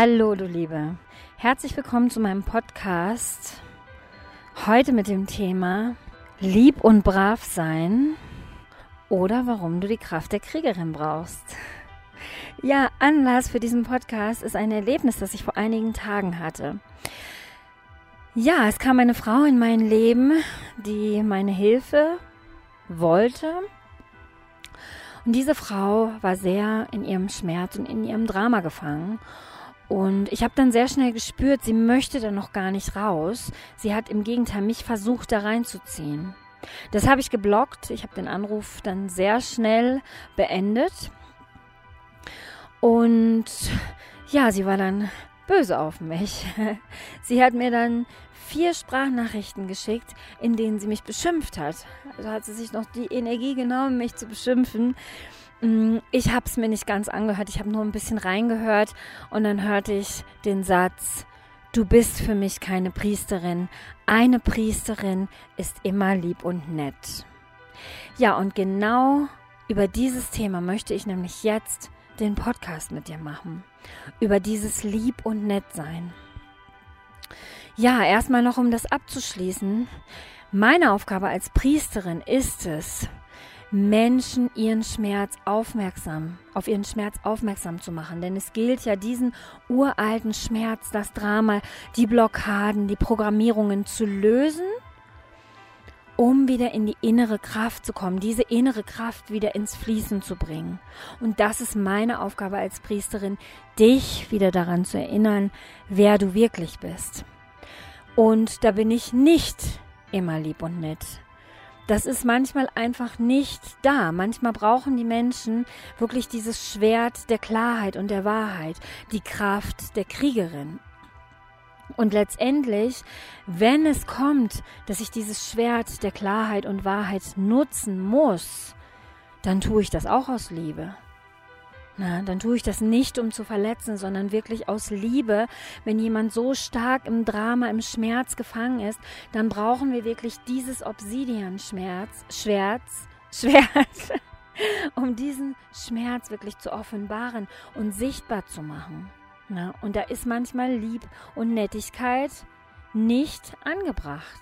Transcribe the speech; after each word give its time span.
Hallo, 0.00 0.36
du 0.36 0.46
Liebe. 0.46 0.94
Herzlich 1.38 1.76
willkommen 1.76 2.08
zu 2.08 2.20
meinem 2.20 2.44
Podcast. 2.44 3.60
Heute 4.64 4.92
mit 4.92 5.08
dem 5.08 5.26
Thema 5.26 5.96
Lieb 6.38 6.84
und 6.84 7.02
brav 7.02 7.42
sein 7.42 8.14
oder 9.08 9.48
warum 9.48 9.80
du 9.80 9.88
die 9.88 9.96
Kraft 9.96 10.30
der 10.30 10.38
Kriegerin 10.38 10.92
brauchst. 10.92 11.42
Ja, 12.62 12.90
Anlass 13.00 13.48
für 13.48 13.58
diesen 13.58 13.82
Podcast 13.82 14.44
ist 14.44 14.54
ein 14.54 14.70
Erlebnis, 14.70 15.16
das 15.16 15.34
ich 15.34 15.42
vor 15.42 15.56
einigen 15.56 15.94
Tagen 15.94 16.38
hatte. 16.38 16.78
Ja, 18.36 18.68
es 18.68 18.78
kam 18.78 19.00
eine 19.00 19.14
Frau 19.14 19.42
in 19.42 19.58
mein 19.58 19.80
Leben, 19.80 20.30
die 20.76 21.24
meine 21.24 21.50
Hilfe 21.50 22.18
wollte. 22.88 23.52
Und 25.24 25.32
diese 25.32 25.56
Frau 25.56 26.12
war 26.20 26.36
sehr 26.36 26.86
in 26.92 27.04
ihrem 27.04 27.28
Schmerz 27.28 27.74
und 27.74 27.88
in 27.88 28.04
ihrem 28.04 28.28
Drama 28.28 28.60
gefangen. 28.60 29.18
Und 29.88 30.30
ich 30.32 30.42
habe 30.42 30.52
dann 30.54 30.70
sehr 30.70 30.86
schnell 30.86 31.12
gespürt, 31.12 31.64
sie 31.64 31.72
möchte 31.72 32.20
da 32.20 32.30
noch 32.30 32.52
gar 32.52 32.70
nicht 32.70 32.94
raus. 32.94 33.52
Sie 33.76 33.94
hat 33.94 34.10
im 34.10 34.22
Gegenteil 34.22 34.60
mich 34.60 34.84
versucht, 34.84 35.32
da 35.32 35.38
reinzuziehen. 35.38 36.34
Das 36.90 37.06
habe 37.06 37.20
ich 37.20 37.30
geblockt. 37.30 37.90
Ich 37.90 38.02
habe 38.02 38.14
den 38.14 38.28
Anruf 38.28 38.80
dann 38.82 39.08
sehr 39.08 39.40
schnell 39.40 40.02
beendet. 40.36 40.92
Und 42.80 43.46
ja, 44.30 44.52
sie 44.52 44.66
war 44.66 44.76
dann 44.76 45.10
böse 45.46 45.78
auf 45.78 46.00
mich. 46.00 46.44
Sie 47.22 47.42
hat 47.42 47.54
mir 47.54 47.70
dann 47.70 48.06
vier 48.48 48.74
Sprachnachrichten 48.74 49.66
geschickt, 49.66 50.14
in 50.40 50.56
denen 50.56 50.78
sie 50.78 50.86
mich 50.86 51.02
beschimpft 51.02 51.58
hat. 51.58 51.76
Also 52.16 52.30
hat 52.30 52.44
sie 52.44 52.52
sich 52.52 52.72
noch 52.72 52.84
die 52.86 53.06
Energie 53.06 53.54
genommen, 53.54 53.98
mich 53.98 54.14
zu 54.14 54.26
beschimpfen. 54.26 54.94
Mm, 55.60 55.98
ich 56.10 56.30
habe 56.32 56.46
es 56.46 56.56
mir 56.56 56.68
nicht 56.68 56.86
ganz 56.86 57.08
angehört, 57.08 57.48
ich 57.48 57.58
habe 57.58 57.70
nur 57.70 57.82
ein 57.82 57.92
bisschen 57.92 58.18
reingehört 58.18 58.94
und 59.30 59.44
dann 59.44 59.62
hörte 59.62 59.92
ich 59.92 60.24
den 60.44 60.62
Satz, 60.62 61.26
du 61.72 61.84
bist 61.84 62.20
für 62.20 62.34
mich 62.34 62.60
keine 62.60 62.90
Priesterin. 62.90 63.68
Eine 64.06 64.38
Priesterin 64.38 65.28
ist 65.56 65.76
immer 65.82 66.14
lieb 66.14 66.44
und 66.44 66.74
nett. 66.74 67.26
Ja, 68.16 68.36
und 68.36 68.54
genau 68.54 69.28
über 69.68 69.86
dieses 69.86 70.30
Thema 70.30 70.60
möchte 70.60 70.94
ich 70.94 71.06
nämlich 71.06 71.42
jetzt 71.42 71.90
den 72.20 72.34
Podcast 72.34 72.90
mit 72.90 73.08
dir 73.08 73.18
machen. 73.18 73.64
Über 74.20 74.40
dieses 74.40 74.82
Lieb 74.82 75.24
und 75.24 75.46
Nett 75.46 75.64
sein. 75.72 76.12
Ja, 77.76 78.02
erstmal 78.02 78.42
noch, 78.42 78.58
um 78.58 78.70
das 78.70 78.90
abzuschließen. 78.90 79.86
Meine 80.50 80.92
Aufgabe 80.92 81.28
als 81.28 81.50
Priesterin 81.50 82.22
ist 82.22 82.66
es, 82.66 83.08
Menschen 83.70 84.50
ihren 84.54 84.82
Schmerz 84.82 85.36
aufmerksam, 85.44 86.38
auf 86.54 86.68
ihren 86.68 86.84
Schmerz 86.84 87.16
aufmerksam 87.22 87.80
zu 87.80 87.92
machen. 87.92 88.20
Denn 88.20 88.36
es 88.36 88.52
gilt 88.52 88.84
ja, 88.84 88.96
diesen 88.96 89.34
uralten 89.68 90.32
Schmerz, 90.32 90.90
das 90.90 91.12
Drama, 91.12 91.60
die 91.96 92.06
Blockaden, 92.06 92.88
die 92.88 92.96
Programmierungen 92.96 93.84
zu 93.84 94.06
lösen, 94.06 94.64
um 96.16 96.48
wieder 96.48 96.72
in 96.72 96.86
die 96.86 96.96
innere 97.00 97.38
Kraft 97.38 97.84
zu 97.84 97.92
kommen, 97.92 98.20
diese 98.20 98.42
innere 98.42 98.82
Kraft 98.82 99.30
wieder 99.30 99.54
ins 99.54 99.76
Fließen 99.76 100.22
zu 100.22 100.34
bringen. 100.34 100.80
Und 101.20 101.38
das 101.38 101.60
ist 101.60 101.76
meine 101.76 102.22
Aufgabe 102.22 102.56
als 102.56 102.80
Priesterin, 102.80 103.38
dich 103.78 104.32
wieder 104.32 104.50
daran 104.50 104.84
zu 104.84 104.98
erinnern, 104.98 105.50
wer 105.88 106.18
du 106.18 106.34
wirklich 106.34 106.78
bist. 106.80 107.24
Und 108.16 108.64
da 108.64 108.72
bin 108.72 108.90
ich 108.90 109.12
nicht 109.12 109.62
immer 110.10 110.40
lieb 110.40 110.62
und 110.62 110.80
nett. 110.80 111.06
Das 111.88 112.04
ist 112.04 112.26
manchmal 112.26 112.68
einfach 112.74 113.18
nicht 113.18 113.62
da. 113.80 114.12
Manchmal 114.12 114.52
brauchen 114.52 114.98
die 114.98 115.04
Menschen 115.04 115.64
wirklich 115.98 116.28
dieses 116.28 116.70
Schwert 116.70 117.30
der 117.30 117.38
Klarheit 117.38 117.96
und 117.96 118.08
der 118.08 118.26
Wahrheit, 118.26 118.76
die 119.10 119.22
Kraft 119.22 119.96
der 119.96 120.04
Kriegerin. 120.04 120.80
Und 121.96 122.12
letztendlich, 122.12 123.02
wenn 123.46 123.86
es 123.86 124.06
kommt, 124.06 124.62
dass 124.84 125.00
ich 125.00 125.10
dieses 125.10 125.50
Schwert 125.50 126.02
der 126.02 126.12
Klarheit 126.12 126.66
und 126.66 126.84
Wahrheit 126.84 127.22
nutzen 127.36 127.98
muss, 127.98 128.74
dann 129.40 129.62
tue 129.62 129.80
ich 129.80 129.88
das 129.88 130.04
auch 130.04 130.28
aus 130.28 130.50
Liebe. 130.50 130.94
Na, 132.00 132.22
dann 132.22 132.38
tue 132.38 132.54
ich 132.54 132.62
das 132.62 132.80
nicht, 132.80 133.18
um 133.18 133.32
zu 133.32 133.42
verletzen, 133.42 133.96
sondern 133.96 134.30
wirklich 134.30 134.68
aus 134.68 134.90
Liebe. 134.90 135.48
Wenn 135.84 135.98
jemand 135.98 136.32
so 136.32 136.54
stark 136.54 137.06
im 137.06 137.24
Drama, 137.24 137.68
im 137.68 137.82
Schmerz 137.82 138.36
gefangen 138.36 138.78
ist, 138.78 139.00
dann 139.32 139.48
brauchen 139.48 139.92
wir 139.92 140.04
wirklich 140.04 140.36
dieses 140.46 140.86
Obsidian-Schmerz, 140.86 142.24
Schwerz, 142.30 143.08
Schwert, 143.32 144.22
um 144.94 145.16
diesen 145.16 145.56
Schmerz 145.72 146.30
wirklich 146.30 146.56
zu 146.58 146.72
offenbaren 146.72 147.48
und 147.74 147.92
sichtbar 147.92 148.46
zu 148.46 148.62
machen. 148.62 149.10
Na, 149.48 149.74
und 149.82 149.96
da 149.96 150.02
ist 150.02 150.24
manchmal 150.24 150.72
Lieb 150.72 151.02
und 151.34 151.52
Nettigkeit 151.52 152.30
nicht 152.94 153.56
angebracht. 153.64 154.40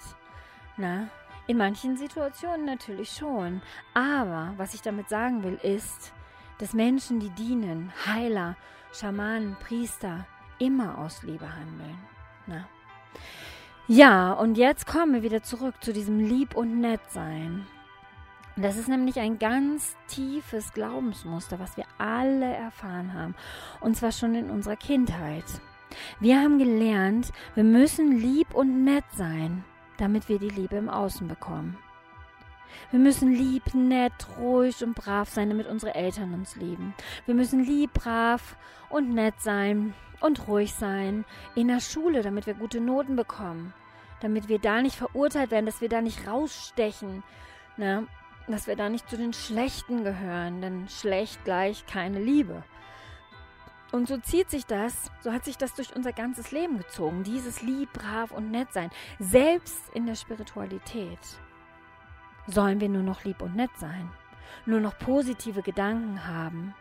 Na, 0.76 1.08
in 1.46 1.56
manchen 1.56 1.96
Situationen 1.96 2.66
natürlich 2.66 3.12
schon. 3.12 3.62
Aber 3.94 4.52
was 4.58 4.74
ich 4.74 4.82
damit 4.82 5.08
sagen 5.08 5.42
will, 5.42 5.58
ist, 5.62 6.12
dass 6.58 6.72
Menschen, 6.72 7.20
die 7.20 7.30
dienen, 7.30 7.92
Heiler, 8.06 8.56
Schamanen, 8.92 9.56
Priester, 9.60 10.26
immer 10.58 10.98
aus 10.98 11.22
Liebe 11.22 11.46
handeln. 11.54 11.98
Na? 12.46 12.68
Ja, 13.88 14.32
und 14.32 14.56
jetzt 14.56 14.86
kommen 14.86 15.14
wir 15.14 15.22
wieder 15.22 15.42
zurück 15.42 15.76
zu 15.80 15.92
diesem 15.92 16.18
Lieb 16.18 16.56
und 16.56 16.80
Nettsein. 16.80 17.66
Das 18.56 18.78
ist 18.78 18.88
nämlich 18.88 19.20
ein 19.20 19.38
ganz 19.38 19.96
tiefes 20.08 20.72
Glaubensmuster, 20.72 21.58
was 21.58 21.76
wir 21.76 21.84
alle 21.98 22.46
erfahren 22.46 23.12
haben. 23.12 23.34
Und 23.80 23.96
zwar 23.96 24.12
schon 24.12 24.34
in 24.34 24.50
unserer 24.50 24.76
Kindheit. 24.76 25.44
Wir 26.20 26.40
haben 26.40 26.58
gelernt, 26.58 27.32
wir 27.54 27.64
müssen 27.64 28.12
lieb 28.12 28.54
und 28.54 28.82
nett 28.84 29.04
sein, 29.12 29.62
damit 29.98 30.28
wir 30.28 30.38
die 30.38 30.48
Liebe 30.48 30.76
im 30.76 30.88
Außen 30.88 31.28
bekommen. 31.28 31.76
Wir 32.90 32.98
müssen 32.98 33.32
lieb, 33.32 33.74
nett, 33.74 34.12
ruhig 34.38 34.82
und 34.82 34.94
brav 34.94 35.28
sein, 35.28 35.48
damit 35.48 35.66
unsere 35.66 35.94
Eltern 35.94 36.34
uns 36.34 36.56
lieben. 36.56 36.94
Wir 37.26 37.34
müssen 37.34 37.64
lieb, 37.64 37.92
brav 37.94 38.56
und 38.88 39.14
nett 39.14 39.34
sein 39.40 39.94
und 40.20 40.46
ruhig 40.48 40.74
sein 40.74 41.24
in 41.54 41.68
der 41.68 41.80
Schule, 41.80 42.22
damit 42.22 42.46
wir 42.46 42.54
gute 42.54 42.80
Noten 42.80 43.16
bekommen. 43.16 43.72
Damit 44.20 44.48
wir 44.48 44.58
da 44.58 44.80
nicht 44.80 44.96
verurteilt 44.96 45.50
werden, 45.50 45.66
dass 45.66 45.80
wir 45.80 45.88
da 45.88 46.00
nicht 46.00 46.26
rausstechen. 46.26 47.22
Ne? 47.76 48.06
Dass 48.48 48.66
wir 48.66 48.76
da 48.76 48.88
nicht 48.88 49.08
zu 49.10 49.16
den 49.16 49.32
Schlechten 49.32 50.04
gehören, 50.04 50.60
denn 50.62 50.88
schlecht 50.88 51.44
gleich 51.44 51.84
keine 51.86 52.20
Liebe. 52.20 52.62
Und 53.92 54.08
so 54.08 54.18
zieht 54.18 54.50
sich 54.50 54.66
das, 54.66 55.10
so 55.20 55.32
hat 55.32 55.44
sich 55.44 55.58
das 55.58 55.74
durch 55.74 55.94
unser 55.94 56.12
ganzes 56.12 56.50
Leben 56.50 56.78
gezogen, 56.78 57.22
dieses 57.22 57.62
lieb, 57.62 57.92
brav 57.92 58.30
und 58.32 58.50
nett 58.50 58.72
sein, 58.72 58.90
selbst 59.20 59.88
in 59.94 60.06
der 60.06 60.16
Spiritualität 60.16 61.18
sollen 62.46 62.80
wir 62.80 62.88
nur 62.88 63.02
noch 63.02 63.24
lieb 63.24 63.42
und 63.42 63.56
nett 63.56 63.70
sein, 63.76 64.10
nur 64.64 64.80
noch 64.80 64.98
positive 64.98 65.62
Gedanken 65.62 66.26
haben 66.26 66.74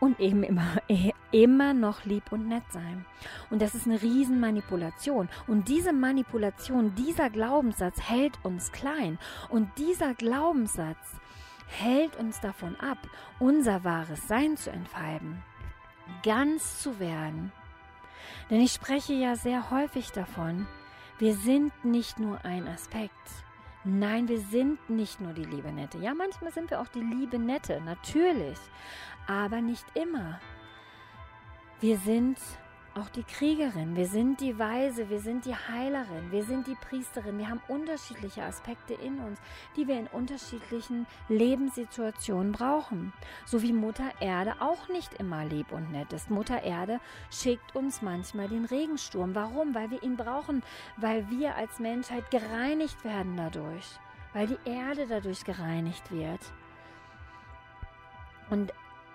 und 0.00 0.18
eben 0.18 0.42
immer, 0.42 0.76
immer 1.30 1.74
noch 1.74 2.04
lieb 2.04 2.32
und 2.32 2.48
nett 2.48 2.64
sein. 2.70 3.04
Und 3.50 3.62
das 3.62 3.74
ist 3.74 3.86
eine 3.86 4.02
Riesenmanipulation. 4.02 5.28
Und 5.46 5.68
diese 5.68 5.92
Manipulation, 5.92 6.94
dieser 6.94 7.30
Glaubenssatz 7.30 8.00
hält 8.00 8.38
uns 8.42 8.72
klein. 8.72 9.18
Und 9.50 9.70
dieser 9.78 10.14
Glaubenssatz 10.14 11.20
hält 11.68 12.16
uns 12.16 12.40
davon 12.40 12.74
ab, 12.80 12.98
unser 13.38 13.84
wahres 13.84 14.26
Sein 14.26 14.56
zu 14.56 14.70
entfalten, 14.70 15.42
ganz 16.24 16.80
zu 16.82 16.98
werden. 16.98 17.52
Denn 18.50 18.60
ich 18.60 18.72
spreche 18.72 19.12
ja 19.12 19.36
sehr 19.36 19.70
häufig 19.70 20.10
davon, 20.10 20.66
wir 21.18 21.34
sind 21.34 21.84
nicht 21.84 22.18
nur 22.18 22.44
ein 22.44 22.66
Aspekt. 22.66 23.12
Nein, 23.84 24.28
wir 24.28 24.40
sind 24.40 24.90
nicht 24.90 25.20
nur 25.20 25.32
die 25.32 25.44
liebe 25.44 25.72
Nette. 25.72 25.98
Ja, 25.98 26.12
manchmal 26.14 26.52
sind 26.52 26.70
wir 26.70 26.80
auch 26.80 26.88
die 26.88 27.00
liebe 27.00 27.38
Nette, 27.38 27.80
natürlich. 27.80 28.58
Aber 29.26 29.62
nicht 29.62 29.86
immer. 29.94 30.38
Wir 31.80 31.96
sind 31.96 32.38
auch 32.94 33.08
die 33.08 33.22
Kriegerin, 33.22 33.94
wir 33.94 34.06
sind 34.06 34.40
die 34.40 34.58
Weise, 34.58 35.08
wir 35.10 35.20
sind 35.20 35.44
die 35.44 35.54
Heilerin, 35.54 36.30
wir 36.30 36.44
sind 36.44 36.66
die 36.66 36.74
Priesterin. 36.74 37.38
Wir 37.38 37.48
haben 37.48 37.62
unterschiedliche 37.68 38.42
Aspekte 38.42 38.94
in 38.94 39.20
uns, 39.20 39.38
die 39.76 39.86
wir 39.86 39.98
in 39.98 40.06
unterschiedlichen 40.08 41.06
Lebenssituationen 41.28 42.52
brauchen. 42.52 43.12
So 43.46 43.62
wie 43.62 43.72
Mutter 43.72 44.10
Erde 44.20 44.54
auch 44.60 44.88
nicht 44.88 45.14
immer 45.14 45.44
lieb 45.44 45.72
und 45.72 45.92
nett 45.92 46.12
ist. 46.12 46.30
Mutter 46.30 46.62
Erde 46.62 47.00
schickt 47.30 47.76
uns 47.76 48.02
manchmal 48.02 48.48
den 48.48 48.64
Regensturm. 48.64 49.34
Warum? 49.34 49.74
Weil 49.74 49.90
wir 49.90 50.02
ihn 50.02 50.16
brauchen, 50.16 50.62
weil 50.96 51.30
wir 51.30 51.54
als 51.56 51.78
Menschheit 51.78 52.30
gereinigt 52.30 53.04
werden 53.04 53.36
dadurch, 53.36 53.86
weil 54.32 54.48
die 54.48 54.58
Erde 54.64 55.06
dadurch 55.06 55.44
gereinigt 55.44 56.10
wird. 56.10 56.40
Und 58.50 58.72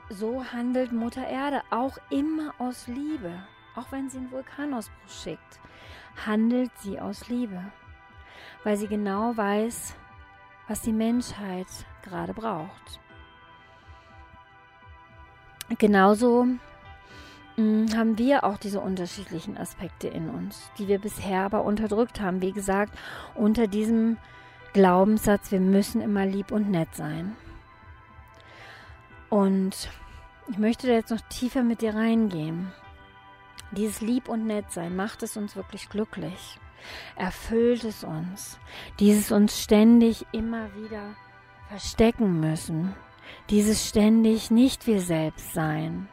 so 0.10 0.46
handelt 0.54 0.94
Mutter 0.94 1.28
Erde 1.28 1.62
auch 1.72 1.98
immer 2.10 2.54
aus 2.58 2.88
Liebe 2.88 3.34
auch 3.76 3.92
wenn 3.92 4.10
sie 4.10 4.18
einen 4.18 4.32
Vulkanausbruch 4.32 5.10
schickt, 5.10 5.60
handelt 6.26 6.72
sie 6.80 7.00
aus 7.00 7.28
Liebe, 7.28 7.62
weil 8.64 8.78
sie 8.78 8.88
genau 8.88 9.36
weiß, 9.36 9.96
was 10.68 10.82
die 10.82 10.94
Menschheit 10.94 11.68
gerade 12.04 12.34
braucht. 12.34 13.00
Genauso 15.78 16.48
mm, 17.58 17.88
haben 17.96 18.18
wir 18.18 18.44
auch 18.44 18.58
diese 18.58 18.80
unterschiedlichen 18.80 19.58
Aspekte 19.58 20.08
in 20.08 20.30
uns, 20.30 20.70
die 20.78 20.88
wir 20.88 21.00
bisher 21.00 21.42
aber 21.42 21.64
unterdrückt 21.64 22.22
haben. 22.22 22.42
Wie 22.42 22.52
gesagt, 22.52 22.98
unter 23.34 23.68
diesem 23.68 24.18
Glaubenssatz, 24.74 25.52
wir 25.52 25.60
müssen 25.60 26.02
immer 26.02 26.26
lieb 26.26 26.52
und 26.52 26.70
nett 26.70 26.94
sein. 26.94 27.36
Und 29.30 29.90
ich 30.48 30.58
möchte 30.58 30.88
da 30.88 30.94
jetzt 30.94 31.12
noch 31.12 31.22
tiefer 31.22 31.64
mit 31.64 31.82
dir 31.82 31.96
reingehen. 31.96 32.72
Dieses 33.76 34.02
Lieb 34.02 34.30
und 34.30 34.46
Nett 34.48 34.72
sein 34.72 34.96
macht 34.96 35.24
es 35.24 35.38
uns 35.38 35.56
wirklich 35.56 35.90
glücklich. 35.90 36.60
Erfüllt 37.16 37.84
es 37.84 38.04
uns. 38.04 38.60
Dieses 39.00 39.32
uns 39.32 39.62
ständig 39.62 40.26
immer 40.32 40.74
wieder 40.76 41.16
verstecken 41.70 42.40
müssen. 42.40 42.96
Dieses 43.50 43.88
ständig 43.88 44.52
nicht 44.52 44.88
wir 44.88 45.02
selbst 45.02 45.54
sein. 45.54 46.08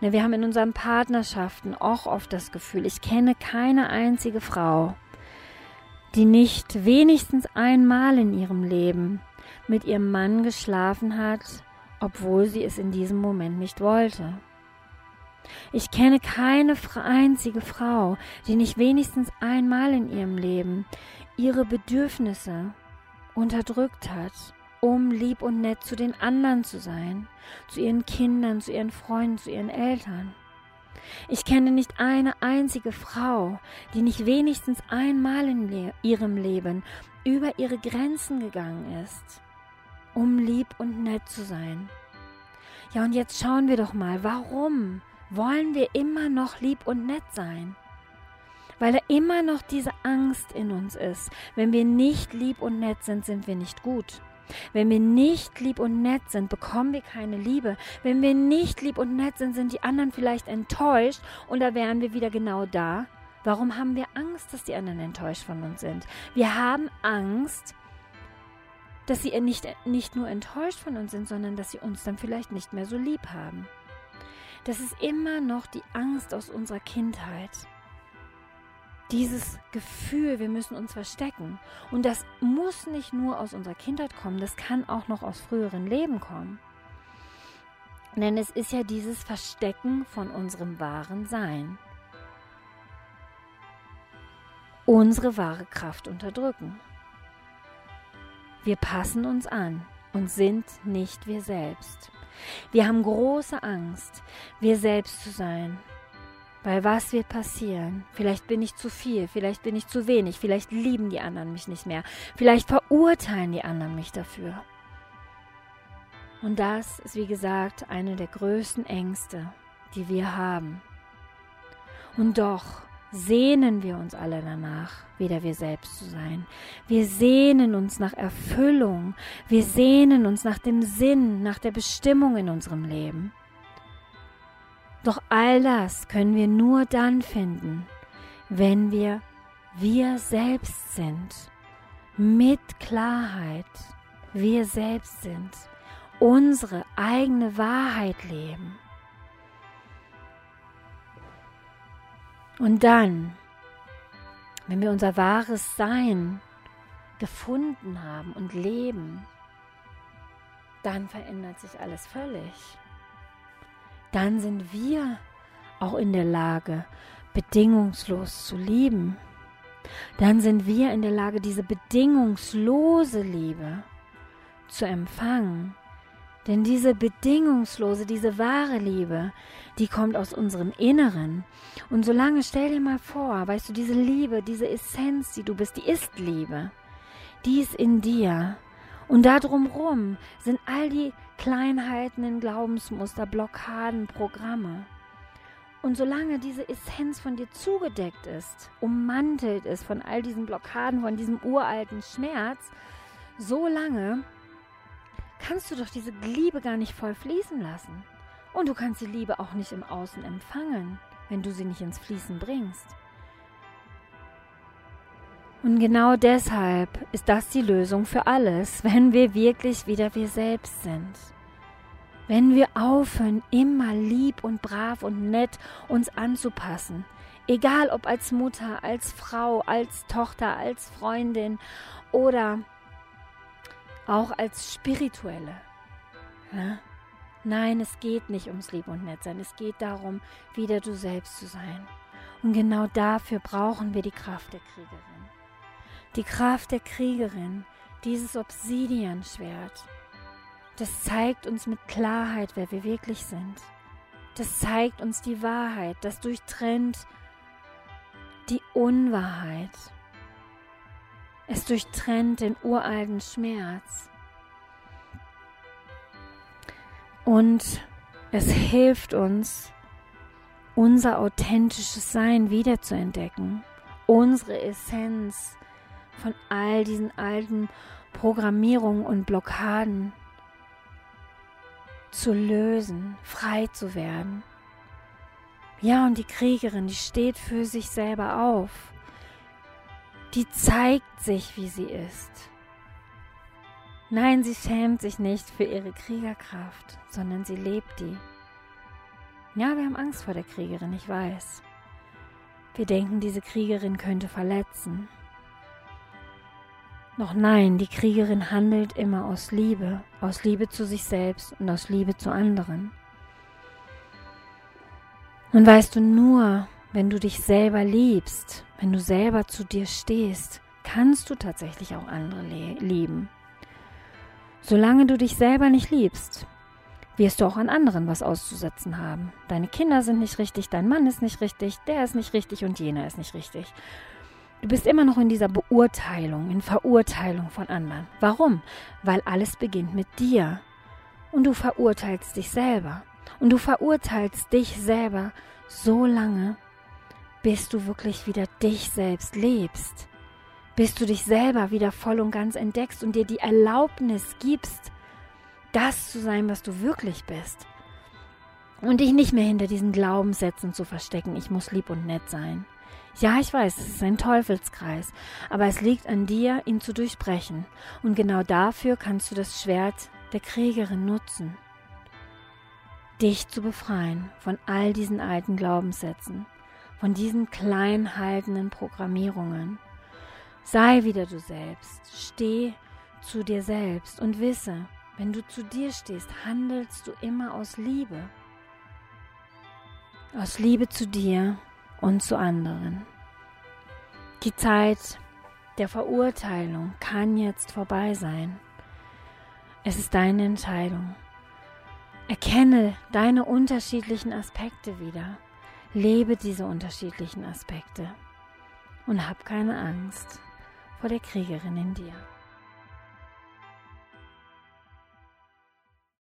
Ne, 0.00 0.12
wir 0.12 0.22
haben 0.22 0.32
in 0.32 0.44
unseren 0.44 0.72
Partnerschaften 0.72 1.74
auch 1.74 2.06
oft 2.06 2.32
das 2.32 2.52
Gefühl, 2.52 2.86
ich 2.86 3.00
kenne 3.00 3.34
keine 3.34 3.90
einzige 3.90 4.40
Frau, 4.40 4.94
die 6.14 6.24
nicht 6.24 6.84
wenigstens 6.84 7.46
einmal 7.54 8.18
in 8.18 8.32
ihrem 8.38 8.62
Leben 8.62 9.20
mit 9.66 9.84
ihrem 9.84 10.10
Mann 10.10 10.42
geschlafen 10.42 11.18
hat, 11.18 11.40
obwohl 12.00 12.46
sie 12.46 12.64
es 12.64 12.78
in 12.78 12.90
diesem 12.90 13.18
Moment 13.18 13.58
nicht 13.58 13.80
wollte. 13.80 14.34
Ich 15.72 15.90
kenne 15.90 16.20
keine 16.20 16.76
einzige 16.94 17.60
Frau, 17.60 18.16
die 18.46 18.56
nicht 18.56 18.78
wenigstens 18.78 19.30
einmal 19.40 19.92
in 19.92 20.10
ihrem 20.10 20.36
Leben 20.36 20.86
ihre 21.36 21.64
Bedürfnisse 21.64 22.72
unterdrückt 23.34 24.10
hat, 24.10 24.32
um 24.80 25.10
lieb 25.10 25.42
und 25.42 25.60
nett 25.60 25.82
zu 25.82 25.96
den 25.96 26.14
anderen 26.20 26.62
zu 26.64 26.78
sein, 26.78 27.26
zu 27.68 27.80
ihren 27.80 28.04
Kindern, 28.06 28.60
zu 28.60 28.72
ihren 28.72 28.90
Freunden, 28.90 29.38
zu 29.38 29.50
ihren 29.50 29.70
Eltern. 29.70 30.34
Ich 31.28 31.44
kenne 31.44 31.70
nicht 31.70 31.98
eine 31.98 32.40
einzige 32.42 32.92
Frau, 32.92 33.58
die 33.94 34.02
nicht 34.02 34.26
wenigstens 34.26 34.78
einmal 34.88 35.48
in 35.48 35.68
le 35.68 35.94
ihrem 36.02 36.36
Leben 36.36 36.82
über 37.24 37.58
ihre 37.58 37.78
Grenzen 37.78 38.40
gegangen 38.40 39.02
ist, 39.02 39.42
um 40.14 40.38
lieb 40.38 40.68
und 40.78 41.02
nett 41.02 41.28
zu 41.28 41.44
sein. 41.44 41.88
Ja, 42.92 43.04
und 43.04 43.12
jetzt 43.12 43.42
schauen 43.42 43.68
wir 43.68 43.76
doch 43.76 43.92
mal, 43.92 44.22
warum 44.22 45.02
wollen 45.36 45.74
wir 45.74 45.88
immer 45.94 46.28
noch 46.28 46.60
lieb 46.60 46.86
und 46.86 47.06
nett 47.06 47.22
sein? 47.32 47.76
Weil 48.78 48.92
da 48.92 48.98
immer 49.08 49.42
noch 49.42 49.62
diese 49.62 49.92
Angst 50.02 50.52
in 50.52 50.70
uns 50.70 50.96
ist. 50.96 51.30
Wenn 51.54 51.72
wir 51.72 51.84
nicht 51.84 52.32
lieb 52.34 52.60
und 52.60 52.80
nett 52.80 53.02
sind, 53.04 53.24
sind 53.24 53.46
wir 53.46 53.54
nicht 53.54 53.82
gut. 53.82 54.20
Wenn 54.72 54.90
wir 54.90 55.00
nicht 55.00 55.60
lieb 55.60 55.78
und 55.78 56.02
nett 56.02 56.22
sind, 56.28 56.48
bekommen 56.48 56.92
wir 56.92 57.00
keine 57.00 57.36
Liebe. 57.36 57.76
Wenn 58.02 58.20
wir 58.20 58.34
nicht 58.34 58.82
lieb 58.82 58.98
und 58.98 59.16
nett 59.16 59.38
sind, 59.38 59.54
sind 59.54 59.72
die 59.72 59.82
anderen 59.82 60.12
vielleicht 60.12 60.48
enttäuscht 60.48 61.20
und 61.48 61.60
da 61.60 61.74
wären 61.74 62.00
wir 62.00 62.12
wieder 62.12 62.30
genau 62.30 62.66
da. 62.66 63.06
Warum 63.44 63.76
haben 63.76 63.94
wir 63.94 64.06
Angst, 64.14 64.52
dass 64.52 64.64
die 64.64 64.74
anderen 64.74 65.00
enttäuscht 65.00 65.44
von 65.44 65.62
uns 65.62 65.80
sind? 65.80 66.06
Wir 66.34 66.56
haben 66.56 66.90
Angst, 67.02 67.74
dass 69.06 69.22
sie 69.22 69.38
nicht, 69.40 69.68
nicht 69.84 70.16
nur 70.16 70.28
enttäuscht 70.28 70.78
von 70.78 70.96
uns 70.96 71.10
sind, 71.10 71.28
sondern 71.28 71.56
dass 71.56 71.70
sie 71.70 71.78
uns 71.78 72.04
dann 72.04 72.16
vielleicht 72.16 72.52
nicht 72.52 72.72
mehr 72.72 72.86
so 72.86 72.96
lieb 72.96 73.20
haben. 73.32 73.66
Das 74.64 74.80
ist 74.80 75.00
immer 75.02 75.40
noch 75.40 75.66
die 75.66 75.82
Angst 75.92 76.32
aus 76.32 76.48
unserer 76.48 76.80
Kindheit. 76.80 77.50
Dieses 79.10 79.58
Gefühl, 79.72 80.38
wir 80.38 80.48
müssen 80.48 80.74
uns 80.74 80.94
verstecken. 80.94 81.60
Und 81.90 82.04
das 82.06 82.24
muss 82.40 82.86
nicht 82.86 83.12
nur 83.12 83.38
aus 83.38 83.52
unserer 83.52 83.74
Kindheit 83.74 84.16
kommen, 84.16 84.40
das 84.40 84.56
kann 84.56 84.88
auch 84.88 85.08
noch 85.08 85.22
aus 85.22 85.40
früheren 85.40 85.86
Leben 85.86 86.18
kommen. 86.18 86.58
Denn 88.16 88.38
es 88.38 88.50
ist 88.50 88.72
ja 88.72 88.84
dieses 88.84 89.22
Verstecken 89.22 90.06
von 90.06 90.30
unserem 90.30 90.80
wahren 90.80 91.26
Sein. 91.26 91.78
Unsere 94.86 95.36
wahre 95.36 95.66
Kraft 95.66 96.08
unterdrücken. 96.08 96.78
Wir 98.64 98.76
passen 98.76 99.26
uns 99.26 99.46
an 99.46 99.84
und 100.12 100.30
sind 100.30 100.64
nicht 100.84 101.26
wir 101.26 101.42
selbst. 101.42 102.10
Wir 102.72 102.86
haben 102.86 103.02
große 103.02 103.62
Angst, 103.62 104.22
wir 104.60 104.76
selbst 104.76 105.22
zu 105.22 105.30
sein. 105.30 105.78
Weil 106.62 106.82
was 106.82 107.12
wird 107.12 107.28
passieren? 107.28 108.04
Vielleicht 108.12 108.46
bin 108.46 108.62
ich 108.62 108.74
zu 108.74 108.88
viel, 108.88 109.28
vielleicht 109.28 109.62
bin 109.62 109.76
ich 109.76 109.86
zu 109.86 110.06
wenig, 110.06 110.38
vielleicht 110.38 110.72
lieben 110.72 111.10
die 111.10 111.20
anderen 111.20 111.52
mich 111.52 111.68
nicht 111.68 111.84
mehr, 111.84 112.02
vielleicht 112.36 112.68
verurteilen 112.68 113.52
die 113.52 113.62
anderen 113.62 113.94
mich 113.94 114.12
dafür. 114.12 114.64
Und 116.40 116.58
das 116.58 117.00
ist, 117.00 117.16
wie 117.16 117.26
gesagt, 117.26 117.90
eine 117.90 118.16
der 118.16 118.26
größten 118.26 118.86
Ängste, 118.86 119.52
die 119.94 120.08
wir 120.08 120.36
haben. 120.36 120.80
Und 122.16 122.38
doch 122.38 122.64
sehnen 123.14 123.82
wir 123.84 123.96
uns 123.96 124.14
alle 124.14 124.42
danach, 124.42 124.90
wieder 125.18 125.42
wir 125.44 125.54
selbst 125.54 125.98
zu 125.98 126.04
sein. 126.04 126.46
Wir 126.88 127.06
sehnen 127.06 127.74
uns 127.76 128.00
nach 128.00 128.12
Erfüllung. 128.12 129.14
Wir 129.48 129.62
sehnen 129.62 130.26
uns 130.26 130.42
nach 130.42 130.58
dem 130.58 130.82
Sinn, 130.82 131.42
nach 131.42 131.58
der 131.58 131.70
Bestimmung 131.70 132.36
in 132.36 132.48
unserem 132.48 132.84
Leben. 132.84 133.32
Doch 135.04 135.22
all 135.28 135.62
das 135.62 136.08
können 136.08 136.34
wir 136.34 136.48
nur 136.48 136.86
dann 136.86 137.22
finden, 137.22 137.86
wenn 138.48 138.90
wir 138.90 139.22
wir 139.76 140.18
selbst 140.18 140.94
sind, 140.94 141.34
mit 142.16 142.80
Klarheit 142.80 143.66
wir 144.32 144.64
selbst 144.64 145.22
sind, 145.22 145.50
unsere 146.20 146.84
eigene 146.96 147.56
Wahrheit 147.56 148.16
leben. 148.24 148.76
Und 152.58 152.84
dann, 152.84 153.36
wenn 154.66 154.80
wir 154.80 154.90
unser 154.90 155.16
wahres 155.16 155.76
Sein 155.76 156.40
gefunden 157.18 158.02
haben 158.02 158.32
und 158.32 158.54
leben, 158.54 159.24
dann 160.82 161.08
verändert 161.08 161.58
sich 161.58 161.78
alles 161.80 162.06
völlig. 162.06 162.52
Dann 164.12 164.40
sind 164.40 164.72
wir 164.72 165.18
auch 165.80 165.94
in 165.94 166.12
der 166.12 166.24
Lage, 166.24 166.84
bedingungslos 167.32 168.46
zu 168.46 168.56
lieben. 168.56 169.16
Dann 170.18 170.40
sind 170.40 170.66
wir 170.66 170.92
in 170.92 171.02
der 171.02 171.10
Lage, 171.10 171.40
diese 171.40 171.62
bedingungslose 171.62 173.22
Liebe 173.22 173.82
zu 174.68 174.86
empfangen 174.86 175.74
denn 176.46 176.62
diese 176.62 176.94
bedingungslose, 176.94 178.06
diese 178.06 178.38
wahre 178.38 178.78
Liebe, 178.78 179.32
die 179.78 179.88
kommt 179.88 180.16
aus 180.16 180.32
unserem 180.32 180.72
Inneren. 180.78 181.44
Und 181.90 182.04
solange, 182.04 182.42
stell 182.42 182.70
dir 182.70 182.80
mal 182.80 182.98
vor, 182.98 183.46
weißt 183.46 183.70
du, 183.70 183.72
diese 183.72 183.94
Liebe, 183.94 184.42
diese 184.42 184.68
Essenz, 184.68 185.32
die 185.32 185.42
du 185.42 185.54
bist, 185.54 185.76
die 185.76 185.88
ist 185.88 186.18
Liebe. 186.18 186.70
Die 187.44 187.60
ist 187.60 187.74
in 187.74 188.00
dir. 188.00 188.56
Und 189.08 189.24
da 189.24 189.40
drumrum 189.40 190.16
sind 190.38 190.60
all 190.66 190.88
die 190.88 191.12
Kleinheiten 191.38 192.24
in 192.24 192.40
Glaubensmuster, 192.40 193.26
Blockaden, 193.26 194.06
Programme. 194.06 194.86
Und 195.82 195.96
solange 195.96 196.38
diese 196.38 196.66
Essenz 196.68 197.20
von 197.20 197.36
dir 197.36 197.50
zugedeckt 197.50 198.26
ist, 198.26 198.70
ummantelt 198.80 199.66
ist 199.66 199.84
von 199.84 200.00
all 200.00 200.22
diesen 200.22 200.46
Blockaden, 200.46 201.02
von 201.02 201.16
diesem 201.16 201.38
uralten 201.42 202.00
Schmerz, 202.00 202.70
so 203.36 203.66
lange 203.66 204.24
kannst 205.38 205.70
du 205.70 205.76
doch 205.76 205.88
diese 205.88 206.10
Liebe 206.22 206.60
gar 206.60 206.76
nicht 206.76 206.92
voll 206.92 207.14
fließen 207.14 207.60
lassen. 207.60 208.04
Und 208.52 208.68
du 208.68 208.74
kannst 208.74 209.00
die 209.00 209.06
Liebe 209.06 209.38
auch 209.40 209.52
nicht 209.54 209.72
im 209.72 209.82
Außen 209.82 210.24
empfangen, 210.24 210.98
wenn 211.28 211.42
du 211.42 211.52
sie 211.52 211.64
nicht 211.64 211.80
ins 211.80 211.98
Fließen 211.98 212.38
bringst. 212.38 212.86
Und 215.64 215.78
genau 215.78 216.16
deshalb 216.16 216.90
ist 217.12 217.26
das 217.28 217.48
die 217.48 217.62
Lösung 217.62 218.04
für 218.04 218.26
alles, 218.26 218.84
wenn 218.84 219.12
wir 219.12 219.34
wirklich 219.34 219.86
wieder 219.86 220.14
wir 220.14 220.28
selbst 220.28 220.82
sind. 220.82 221.16
Wenn 222.28 222.54
wir 222.54 222.68
aufhören, 222.74 223.42
immer 223.50 223.92
lieb 223.92 224.44
und 224.44 224.62
brav 224.62 225.02
und 225.02 225.30
nett 225.30 225.58
uns 225.88 226.08
anzupassen. 226.16 227.04
Egal 227.46 227.90
ob 227.90 228.06
als 228.06 228.32
Mutter, 228.32 228.82
als 228.82 229.12
Frau, 229.12 229.60
als 229.60 230.06
Tochter, 230.06 230.56
als 230.56 230.90
Freundin 230.90 231.58
oder 232.12 232.60
auch 234.06 234.36
als 234.36 234.74
spirituelle. 234.74 235.56
Ja? 236.52 236.78
Nein, 237.44 237.80
es 237.80 237.98
geht 238.00 238.30
nicht 238.30 238.46
ums 238.48 238.72
Lieb 238.72 238.88
und 238.88 239.04
Nettsein. 239.04 239.38
Es 239.38 239.54
geht 239.56 239.74
darum, 239.78 240.20
wieder 240.54 240.80
du 240.80 240.94
selbst 240.94 241.38
zu 241.38 241.46
sein. 241.46 241.86
Und 242.42 242.54
genau 242.54 242.86
dafür 242.86 243.38
brauchen 243.38 243.94
wir 243.94 244.02
die 244.02 244.10
Kraft 244.10 244.52
der 244.52 244.60
Kriegerin. 244.74 245.00
Die 246.16 246.22
Kraft 246.22 246.72
der 246.72 246.80
Kriegerin, 246.80 247.64
dieses 248.04 248.36
Obsidianschwert, 248.36 249.84
das 250.76 251.02
zeigt 251.02 251.46
uns 251.46 251.66
mit 251.66 251.78
Klarheit, 251.86 252.52
wer 252.54 252.70
wir 252.70 252.82
wirklich 252.82 253.24
sind. 253.24 253.56
Das 254.36 254.58
zeigt 254.58 255.00
uns 255.00 255.20
die 255.22 255.42
Wahrheit, 255.42 255.96
das 256.00 256.20
durchtrennt 256.20 257.06
die 258.48 258.60
Unwahrheit. 258.74 259.70
Es 261.46 261.64
durchtrennt 261.66 262.40
den 262.40 262.56
uralten 262.62 263.20
Schmerz. 263.20 264.08
Und 267.24 267.82
es 268.32 268.50
hilft 268.50 269.14
uns, 269.14 269.72
unser 270.74 271.18
authentisches 271.18 272.12
Sein 272.12 272.50
wiederzuentdecken, 272.50 273.62
unsere 274.06 274.60
Essenz 274.60 275.56
von 276.20 276.34
all 276.48 276.84
diesen 276.84 277.16
alten 277.16 277.68
Programmierungen 278.12 279.04
und 279.04 279.24
Blockaden 279.24 280.12
zu 282.10 282.32
lösen, 282.32 283.16
frei 283.22 283.66
zu 283.68 283.94
werden. 283.94 284.42
Ja, 285.80 286.06
und 286.06 286.16
die 286.16 286.24
Kriegerin, 286.24 286.86
die 286.86 286.94
steht 286.94 287.36
für 287.36 287.64
sich 287.64 287.90
selber 287.90 288.42
auf. 288.42 288.93
Die 290.34 290.50
zeigt 290.50 291.20
sich, 291.20 291.56
wie 291.56 291.68
sie 291.68 291.84
ist. 291.84 292.50
Nein, 294.10 294.42
sie 294.42 294.54
schämt 294.54 295.00
sich 295.00 295.20
nicht 295.20 295.48
für 295.48 295.62
ihre 295.62 295.92
Kriegerkraft, 295.92 296.98
sondern 297.08 297.44
sie 297.44 297.54
lebt 297.54 298.00
die. 298.00 298.16
Ja, 299.54 299.76
wir 299.76 299.84
haben 299.84 299.96
Angst 299.96 300.24
vor 300.24 300.34
der 300.34 300.42
Kriegerin, 300.42 300.92
ich 300.92 301.08
weiß. 301.08 301.62
Wir 302.74 302.86
denken, 302.86 303.20
diese 303.20 303.40
Kriegerin 303.40 303.96
könnte 303.96 304.26
verletzen. 304.26 305.08
Doch 307.16 307.32
nein, 307.32 307.78
die 307.78 307.86
Kriegerin 307.86 308.50
handelt 308.50 308.96
immer 308.96 309.26
aus 309.26 309.52
Liebe, 309.52 310.02
aus 310.20 310.42
Liebe 310.42 310.68
zu 310.68 310.84
sich 310.84 311.04
selbst 311.04 311.54
und 311.60 311.70
aus 311.70 311.88
Liebe 311.88 312.16
zu 312.16 312.32
anderen. 312.32 312.90
Und 315.52 315.64
weißt 315.64 315.94
du, 315.94 316.00
nur 316.00 316.66
wenn 316.94 317.10
du 317.10 317.18
dich 317.18 317.40
selber 317.40 317.84
liebst, 317.84 318.64
wenn 318.78 318.92
du 318.92 319.00
selber 319.00 319.48
zu 319.48 319.64
dir 319.64 319.84
stehst, 319.84 320.60
kannst 320.84 321.28
du 321.28 321.34
tatsächlich 321.34 321.96
auch 321.96 322.06
andere 322.06 322.42
lieben. 322.78 323.28
Solange 324.60 325.04
du 325.04 325.18
dich 325.18 325.34
selber 325.34 325.70
nicht 325.70 325.90
liebst, 325.90 326.46
wirst 327.16 327.40
du 327.40 327.46
auch 327.46 327.56
an 327.56 327.68
anderen 327.68 328.06
was 328.06 328.22
auszusetzen 328.22 328.96
haben. 328.98 329.32
Deine 329.48 329.66
Kinder 329.66 330.02
sind 330.02 330.20
nicht 330.20 330.38
richtig, 330.38 330.68
dein 330.68 330.86
Mann 330.86 331.08
ist 331.08 331.20
nicht 331.20 331.40
richtig, 331.40 331.78
der 331.88 332.04
ist 332.04 332.14
nicht 332.14 332.32
richtig 332.32 332.64
und 332.64 332.78
jener 332.78 333.08
ist 333.08 333.18
nicht 333.18 333.34
richtig. 333.34 333.66
Du 334.62 334.68
bist 334.68 334.86
immer 334.86 335.04
noch 335.04 335.18
in 335.18 335.28
dieser 335.28 335.48
Beurteilung, 335.48 336.48
in 336.52 336.62
Verurteilung 336.62 337.50
von 337.50 337.68
anderen. 337.68 338.06
Warum? 338.20 338.62
Weil 339.02 339.20
alles 339.24 339.56
beginnt 339.56 339.94
mit 339.94 340.06
dir. 340.20 340.60
Und 341.32 341.42
du 341.42 341.54
verurteilst 341.54 342.36
dich 342.36 342.50
selber. 342.50 343.02
Und 343.40 343.50
du 343.50 343.58
verurteilst 343.58 344.52
dich 344.52 344.80
selber 344.80 345.32
so 345.66 346.06
lange, 346.06 346.56
bis 347.44 347.68
du 347.68 347.86
wirklich 347.86 348.26
wieder 348.26 348.46
dich 348.62 348.88
selbst 348.88 349.36
lebst. 349.36 350.08
Bis 350.76 350.94
du 350.94 351.04
dich 351.04 351.24
selber 351.24 351.70
wieder 351.70 351.92
voll 351.92 352.18
und 352.18 352.30
ganz 352.30 352.56
entdeckst 352.56 353.04
und 353.04 353.14
dir 353.14 353.26
die 353.26 353.38
Erlaubnis 353.38 354.34
gibst, 354.40 354.90
das 355.72 356.10
zu 356.10 356.20
sein, 356.20 356.48
was 356.48 356.62
du 356.62 356.80
wirklich 356.80 357.22
bist. 357.24 357.66
Und 358.80 359.00
dich 359.00 359.12
nicht 359.12 359.34
mehr 359.34 359.44
hinter 359.44 359.66
diesen 359.66 359.92
Glaubenssätzen 359.92 360.72
zu 360.72 360.84
verstecken, 360.84 361.36
ich 361.36 361.50
muss 361.50 361.70
lieb 361.70 361.90
und 361.90 362.06
nett 362.06 362.28
sein. 362.28 362.64
Ja, 363.20 363.38
ich 363.38 363.52
weiß, 363.52 363.76
es 363.76 363.88
ist 363.88 364.02
ein 364.02 364.16
Teufelskreis, 364.16 365.12
aber 365.50 365.66
es 365.66 365.82
liegt 365.82 366.08
an 366.08 366.24
dir, 366.26 366.62
ihn 366.64 366.80
zu 366.80 366.94
durchbrechen. 366.94 367.66
Und 368.02 368.14
genau 368.14 368.42
dafür 368.42 368.96
kannst 368.96 369.30
du 369.30 369.34
das 369.34 369.62
Schwert 369.62 370.08
der 370.32 370.40
Kriegerin 370.40 371.04
nutzen. 371.04 371.56
Dich 373.20 373.48
zu 373.48 373.60
befreien 373.60 374.30
von 374.40 374.58
all 374.66 374.94
diesen 374.94 375.20
alten 375.20 375.56
Glaubenssätzen, 375.56 376.46
von 377.04 377.12
diesen 377.12 377.50
klein 377.50 378.16
haltenden 378.16 378.70
Programmierungen. 378.70 379.78
Sei 380.62 381.04
wieder 381.04 381.26
du 381.26 381.38
selbst, 381.38 382.00
steh 382.14 382.72
zu 383.20 383.44
dir 383.44 383.62
selbst 383.62 384.22
und 384.22 384.40
wisse, 384.40 384.86
wenn 385.18 385.30
du 385.30 385.46
zu 385.46 385.64
dir 385.64 385.92
stehst, 385.92 386.30
handelst 386.46 387.06
du 387.06 387.12
immer 387.20 387.52
aus 387.52 387.76
Liebe. 387.76 388.16
Aus 390.34 390.58
Liebe 390.58 390.88
zu 390.88 391.06
dir 391.06 391.58
und 392.00 392.22
zu 392.22 392.38
anderen. 392.38 393.04
Die 394.42 394.56
Zeit 394.56 395.18
der 395.76 395.88
Verurteilung 395.88 396.94
kann 397.00 397.36
jetzt 397.36 397.70
vorbei 397.72 398.14
sein. 398.14 398.58
Es 399.84 399.98
ist 399.98 400.14
deine 400.14 400.46
Entscheidung. 400.46 401.14
Erkenne 402.28 402.96
deine 403.12 403.44
unterschiedlichen 403.44 404.32
Aspekte 404.32 404.98
wieder. 405.00 405.36
Lebe 405.96 406.36
diese 406.36 406.66
unterschiedlichen 406.66 407.44
Aspekte. 407.44 408.12
Und 409.06 409.28
hab 409.28 409.44
keine 409.44 409.78
Angst 409.78 410.40
vor 411.00 411.08
der 411.08 411.20
Kriegerin 411.20 411.76
in 411.76 411.94
dir. 411.94 412.12